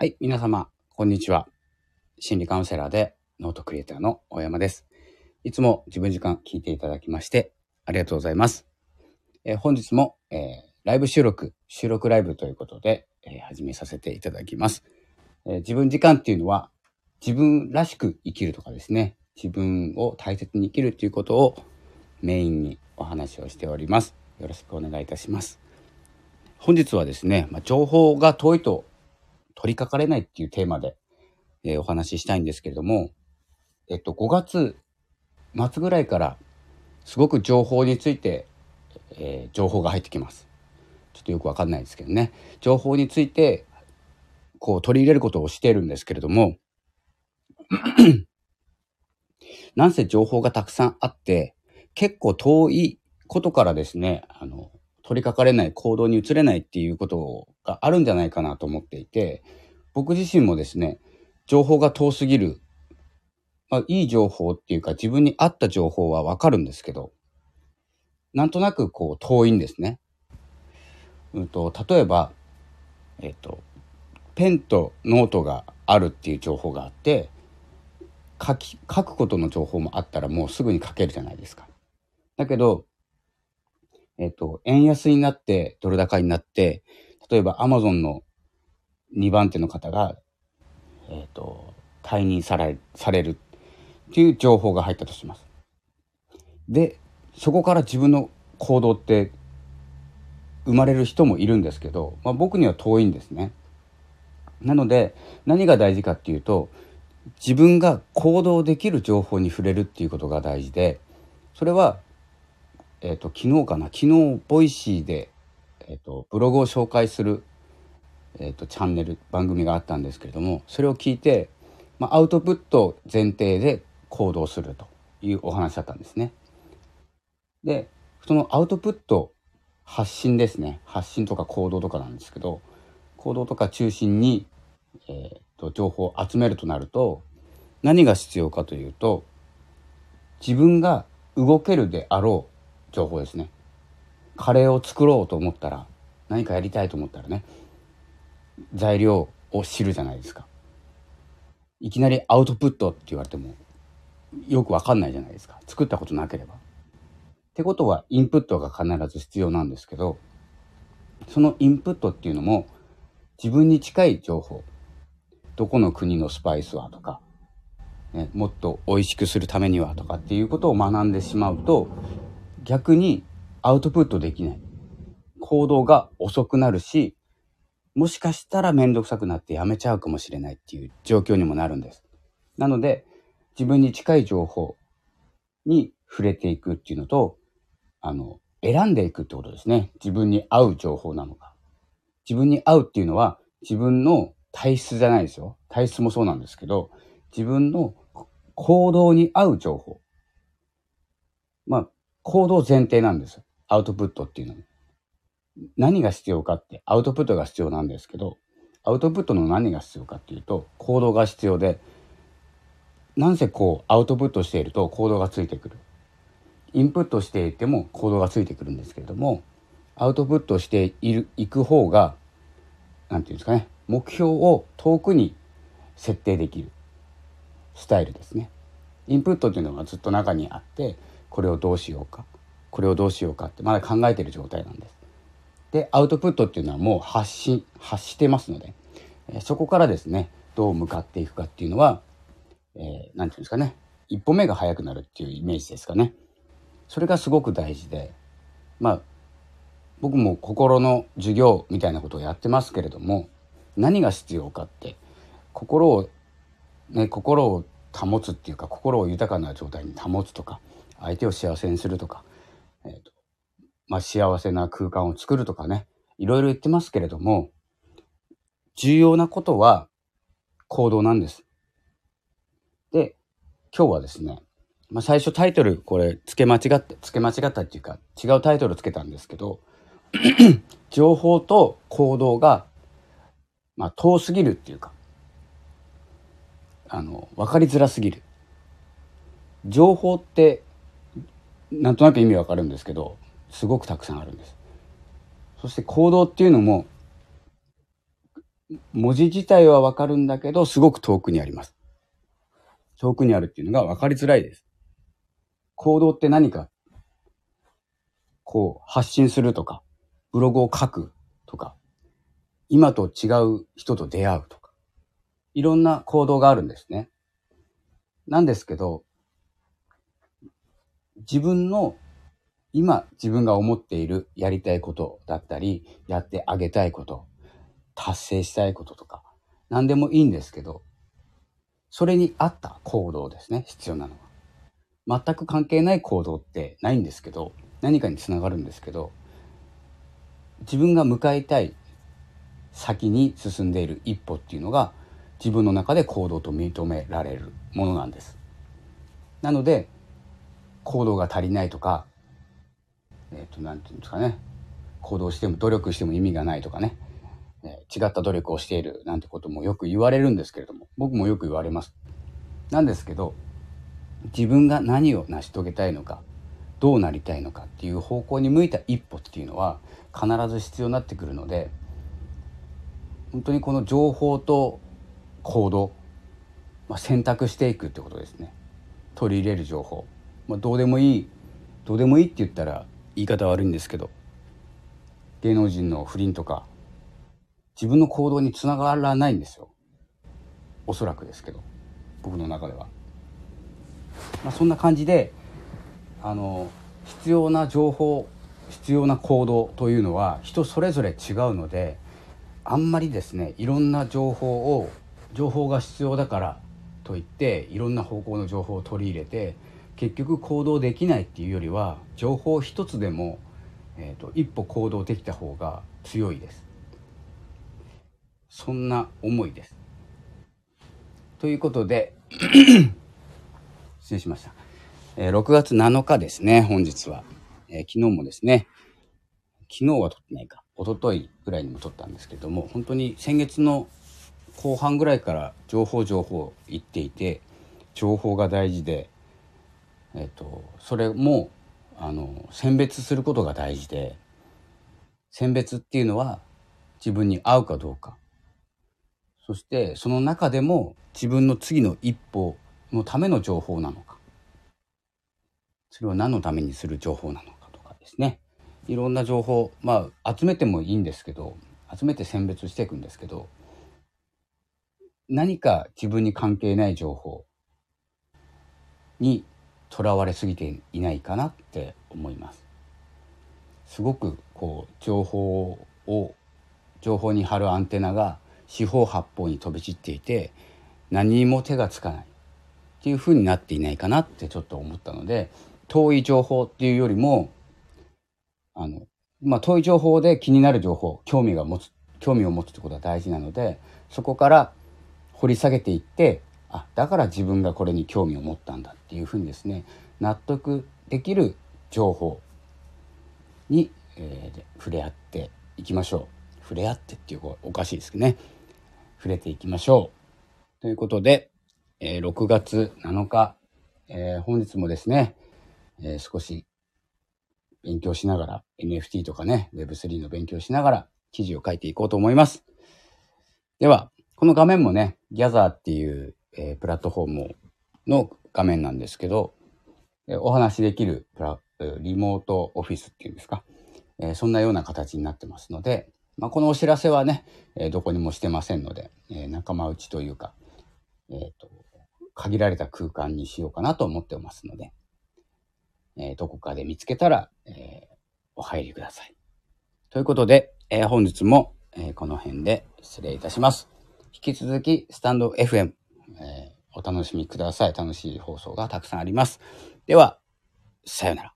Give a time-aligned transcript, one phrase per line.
[0.00, 1.48] はい、皆様、こんにちは。
[2.20, 4.86] 心理カウンセラーでノートクリエイターの大山です。
[5.42, 7.52] いつも自分時間聞いていただきまして
[7.84, 8.68] ありがとうございます。
[9.44, 10.38] えー本日も、えー
[10.84, 14.84] ライブ収録、収録ライブということで、えー始めさせていただきます、
[15.44, 16.70] え自分時間っていうのは
[17.20, 21.64] 自分らしく生きるとかですね、自分を大切に生きるということを
[22.22, 24.14] メインにお話をしております。
[24.38, 25.58] よろしくお願いいたします。
[26.58, 28.84] 本日はですね、まあ、情報が遠いと
[29.60, 30.96] 取りかかれないっていうテーマで、
[31.64, 33.10] えーお話ししたいんですけれども、
[33.88, 34.76] えっと、5月
[35.56, 36.38] 末ぐらいから
[37.04, 38.46] すごく情報について、
[39.18, 40.46] えー情報が入ってきます。
[41.12, 42.32] ちょっとよくわかんないですけどね。
[42.60, 43.66] 情報について、
[44.60, 46.56] こう取り入れることをしているんですけれども、
[49.74, 51.56] なんせ情報がたくさんあって、
[51.94, 54.70] 結構遠いことからですね、あの、
[55.08, 59.42] 取りかかれない行動に移れないっていうことがあるんじゃないかなと思っていて、
[59.94, 61.00] 僕自身もですね、
[61.46, 62.60] 情報が遠すぎる、
[63.70, 67.12] まあ、いい情報っていうか自分に合った情報はわかるんですけど、
[68.34, 69.98] なんとなくこう遠いんですね。
[71.32, 72.30] うんと、例えば、
[73.20, 73.60] えっと、
[74.34, 77.30] ペンとノートがあるっていう情報があって、
[78.46, 81.66] 書き、書くことの情報もあったらもうすぐに書けるじゃないですか。
[82.36, 82.84] だけど、
[84.18, 86.82] えっと、円安になって、ドル高になって、
[87.30, 88.22] 例えばアマゾンの
[89.16, 90.16] 2番手の方が、
[91.08, 93.30] えっと、退任され、される
[94.10, 95.46] っていう情報が入ったとします。
[96.68, 96.98] で、
[97.36, 99.30] そこから自分の行動って
[100.64, 103.52] 生まれる人もいるんですけど、まあ、僕には遠いんですね。
[104.60, 105.14] なので、
[105.46, 106.68] 何が大事かっていうと、
[107.36, 110.98] 自分が行動できる情報に触れるっていうことが大事で、
[111.54, 112.00] それは
[113.00, 113.86] えっ、と、昨日かな？
[113.86, 115.30] 昨日、ボイシーで、
[115.86, 117.44] えっ、と、ブログを紹介する、
[118.40, 121.48] えっ、と、チャンネル、番組があったんですけれども、それを聞いて、
[122.00, 124.86] まあ、アウトプット前提で行動すると
[125.22, 126.32] いうお話だったんですね。
[127.62, 127.88] で、
[128.26, 129.32] そのアウトプット、
[129.84, 130.80] 発信ですね。
[130.84, 132.60] 発信とか行動とかなんですけど、
[133.16, 134.46] 行動とか中心に、
[135.08, 137.22] えっ、と、情報を集めるとなると、
[137.82, 139.24] 何が必要かというと、
[140.40, 141.06] 自分が
[141.36, 142.57] 動けるであろう
[142.92, 143.50] 情報ですね。
[144.36, 145.86] カレーを作ろうと思ったら、
[146.28, 147.44] 何かやりたいと思ったらね、
[148.74, 150.46] 材料を知るじゃないですか。
[151.80, 153.54] いきなりアウトプットって言われても、
[154.46, 155.60] よくわかんないじゃないですか。
[155.66, 156.54] 作ったことなければ。
[156.54, 156.58] っ
[157.54, 160.18] てことは、インプットが必ず必要なんですけど、
[161.28, 162.66] そのインプットっていうのも、
[163.42, 164.62] 自分に近い情報。
[165.56, 167.20] どこの国のスパイスはとか、
[168.12, 171.88] ね、もっと美味しくするためにはとかっていうことを学んでしまうと、
[172.68, 173.24] 逆に
[173.62, 174.60] アウトプットできない。
[175.40, 177.16] 行動が遅くなるし、
[177.94, 182.04] もしかしたらめんどくさくなってやめちゃうかもしれないっていう状況にもなるんです。
[182.58, 183.06] なので、
[183.58, 184.76] 自分に近い情報
[185.64, 187.38] に触れていくっていうのと、
[188.02, 189.90] あの、選んでいくってことですね。
[189.94, 191.54] 自分に合う情報なのか。
[192.28, 195.56] 自分に合うっていうのは、自分の体質じゃないですよ。
[195.70, 196.90] 体質もそうなんですけど、
[197.34, 197.94] 自分の
[198.54, 200.02] 行動に合う情報。
[201.66, 201.88] まあ、
[202.30, 203.40] 行動前提なんです。
[203.68, 204.60] アウトプットっていうのも。
[205.78, 208.36] 何が必要かって、アウトプットが必要なんですけど、
[208.84, 211.80] アウトプットの何が必要かっていうと、行動が必要で、
[213.16, 215.78] なんせこう、アウトプットしていると行動がついてくる。
[216.74, 219.42] インプットしていても行動がついてくるんですけれども、
[219.96, 222.14] アウトプットしている、いく方が、
[223.08, 225.34] なんていうんですかね、目標を遠くに
[225.96, 226.72] 設定できる
[227.74, 228.50] スタイルですね。
[229.06, 230.98] インプットっていうのがずっと中にあって、
[231.30, 232.24] これをどうしようか、
[232.70, 234.94] これをどうしようかってまだ考えてる状態なんです。
[235.72, 238.74] で、アウトプットっていうのはもう発信、発してますので、
[239.40, 242.00] そこからですね、どう向かっていくかっていうのは、
[242.74, 243.76] えーていうんですかね、
[244.08, 246.14] 一歩目が早くなるっていうイメージですかね。
[246.88, 248.12] それがすごく大事で、
[248.80, 249.00] まあ、
[250.00, 253.28] 僕も心の授業みたいなことをやってますけれども、
[253.76, 254.96] 何が必要かって、
[255.52, 256.08] 心を、
[256.90, 260.60] ね、心を保つっていうか、心を豊かな状態に保つとか、
[261.00, 262.24] 相手を幸せにするとか、
[262.84, 263.12] えーと
[263.88, 265.86] まあ、幸せな空間を作るとかね、
[266.18, 267.50] いろいろ言ってますけれども、
[268.76, 269.88] 重要なことは
[270.68, 271.42] 行動なんです。
[272.92, 273.16] で、
[273.76, 274.40] 今日はですね、
[274.90, 279.60] まあ、最初タイトルこれ付け間違って、付け間違ったっていうか違うタイトルつけたんですけど、
[280.90, 282.66] 情報と行動が、
[283.76, 284.92] まあ、遠すぎるっていうか、
[286.88, 288.22] あの、わかりづらすぎる。
[289.66, 290.62] 情報って、
[291.70, 293.18] なんとなく意味わかるんですけど、
[293.50, 294.56] すごくたくさんあるんです。
[295.60, 296.86] そして行動っていうのも、
[298.92, 301.76] 文字自体はわかるんだけど、すごく遠くにあります。
[302.96, 304.64] 遠くにあるっていうのが分かりづらいです。
[305.74, 306.68] 行動って何か、
[308.44, 309.82] こう、発信するとか、
[310.32, 311.12] ブログを書く
[311.46, 311.76] とか、
[312.68, 314.72] 今と違う人と出会うとか、
[315.54, 317.10] いろんな行動があるんですね。
[318.26, 319.04] なんですけど、
[321.20, 321.96] 自分の
[322.72, 327.26] 今自分が思っているやりたいことだったり、やってあげたいこと、
[327.94, 329.22] 達成したいこととか、
[329.70, 330.82] 何でもいいんですけど、
[331.90, 334.14] それに合った行動ですね、必要なの
[335.06, 335.22] は。
[335.24, 339.10] 全く関係ない行動ってないんですけど、何かにつながるんですけど、
[340.60, 341.74] 自分が向かいたい
[342.72, 344.92] 先に進んでいる一歩っていうのが
[345.38, 348.38] 自分の中で行動と認められるものなんです。
[349.40, 349.88] なので
[350.88, 352.06] 行動が足りないとか
[353.30, 354.38] えっ、ー、と何て言うんですかね。
[355.02, 356.96] 行動しても努力しても意味がないとかね、
[357.62, 361.94] えー、違った努力をしているなんてこともよく言われるんですけれども僕もよく言われます。
[362.70, 363.34] なんですけど
[364.36, 366.22] 自分が何を成し遂げたいのか
[366.80, 369.78] どうなりたいのかっていう方向に向いた一歩っていうのは
[370.14, 371.70] 必ず必要になってくるので
[373.32, 374.80] 本当にこの情報と
[375.42, 375.92] 行動、
[376.88, 378.54] まあ、選択していくってことですね。
[379.14, 380.06] 取り入れる情報、
[380.48, 381.28] まあ、どうでもいい
[381.84, 384.10] どうでもいいって言ったら言い方悪いんですけど
[385.42, 386.64] 芸能人の不倫とか
[387.76, 389.68] 自分の行動につながらないんですよ。
[390.86, 391.62] おそらくですけど
[392.22, 392.88] 僕の中では、
[394.42, 395.32] まあ、そんな感じで
[396.22, 396.70] あの
[397.04, 398.26] 必要な情報
[398.70, 401.98] 必要な行動というのは人それぞれ違うので
[402.64, 404.90] あんまりですねいろんな情報を
[405.34, 406.60] 情報が必要だから
[407.04, 409.56] といっていろんな方向の情報を取り入れて
[409.98, 413.40] 結局行動できないっていうよりは情報一つでも、
[413.96, 416.64] えーと、一歩行動できた方が強いです。
[418.48, 419.74] そんな思いです。
[421.40, 422.14] ということで
[424.00, 424.52] 失礼しました、
[425.16, 427.22] えー、6月7日ですね本日は、
[427.68, 428.66] えー、昨日もですね
[429.62, 430.62] 昨日は撮ってないか。
[430.76, 433.88] 一昨日ぐらいにも撮ったんですけども本当に先月の
[434.62, 437.40] 後半ぐらいから情報情報言っていて
[437.94, 439.10] 情報が大事で、
[440.14, 441.50] えっと、それも
[441.96, 444.16] あの選別することが大事で
[445.30, 446.40] 選別っていうのは
[446.98, 448.16] 自分に合うかどうか。
[449.46, 452.56] そしてその中でも自分の次の一歩
[452.92, 454.16] のための情報なのか。
[455.90, 458.40] それを何のためにする情報なのかとかですね。
[458.86, 461.56] いろんな情報まあ集めてもいいんですけど
[461.94, 463.48] 集めて選別していくんですけど
[465.28, 467.44] 何か自分に関係ない情報
[469.20, 469.44] に
[469.90, 472.64] とらわれすぎていないかなって思います。
[473.86, 476.34] すごくこう情報を
[477.00, 480.52] 情報に貼るアンテナが四方八方に飛び散っていて
[481.10, 482.24] 何にも手がつかないっ
[483.02, 485.50] ていうふうになっていないかなってちょっと思ったので
[485.86, 487.50] 遠い情報っていうよりも
[488.80, 489.08] あの、
[489.42, 494.72] まあ、遠い情報で気になる情報、興味が持つ、興味を持つってことは大事なので、そこから
[495.32, 499.84] 掘り下げていって、あ、だから自分がこれに興味を持ったんだっていうふうにですね、
[500.20, 501.56] 納得できる
[501.90, 502.40] 情報
[503.70, 506.28] に、えー、触れ合っていきましょ
[506.60, 506.62] う。
[506.62, 508.36] 触れ合ってっていうおかしいですけどね。
[509.18, 510.10] 触れていきましょ
[510.78, 510.82] う。
[510.82, 511.50] ということで、
[512.00, 513.56] えー、6月7日、
[514.08, 515.34] えー、本日もですね、
[516.02, 516.66] えー、少し
[517.82, 522.64] 勉強しながら、NFT とかね、Web3 の勉強しながら記事を書いていこうと思います。
[523.78, 527.56] では、この画面もね、Gather っていう、えー、プラットフォーム
[528.06, 529.54] の画面なんですけど、
[530.26, 531.58] え、お話しできるプラ
[532.00, 533.62] リモートオフィスっていうんですか、
[534.18, 537.44] え、そんなような形になってますので、まあ、このお知らせはね、
[537.76, 540.54] えどこにもしてませんので、え仲間内というか、
[541.30, 541.68] えっ、と、
[542.34, 544.92] 限られた空間にしようかなと思ってますので、
[546.16, 548.08] えどこかで見つけたら、え
[548.54, 549.34] お入りください。
[550.10, 553.88] ということで、え本日も、えこの辺で失礼いたします。
[554.32, 555.92] 引き続き、スタンド FM、
[556.40, 557.92] えお楽しみください。
[557.94, 559.60] 楽しい放送がたくさんあります。
[560.06, 560.38] では、
[561.06, 561.54] さよなら。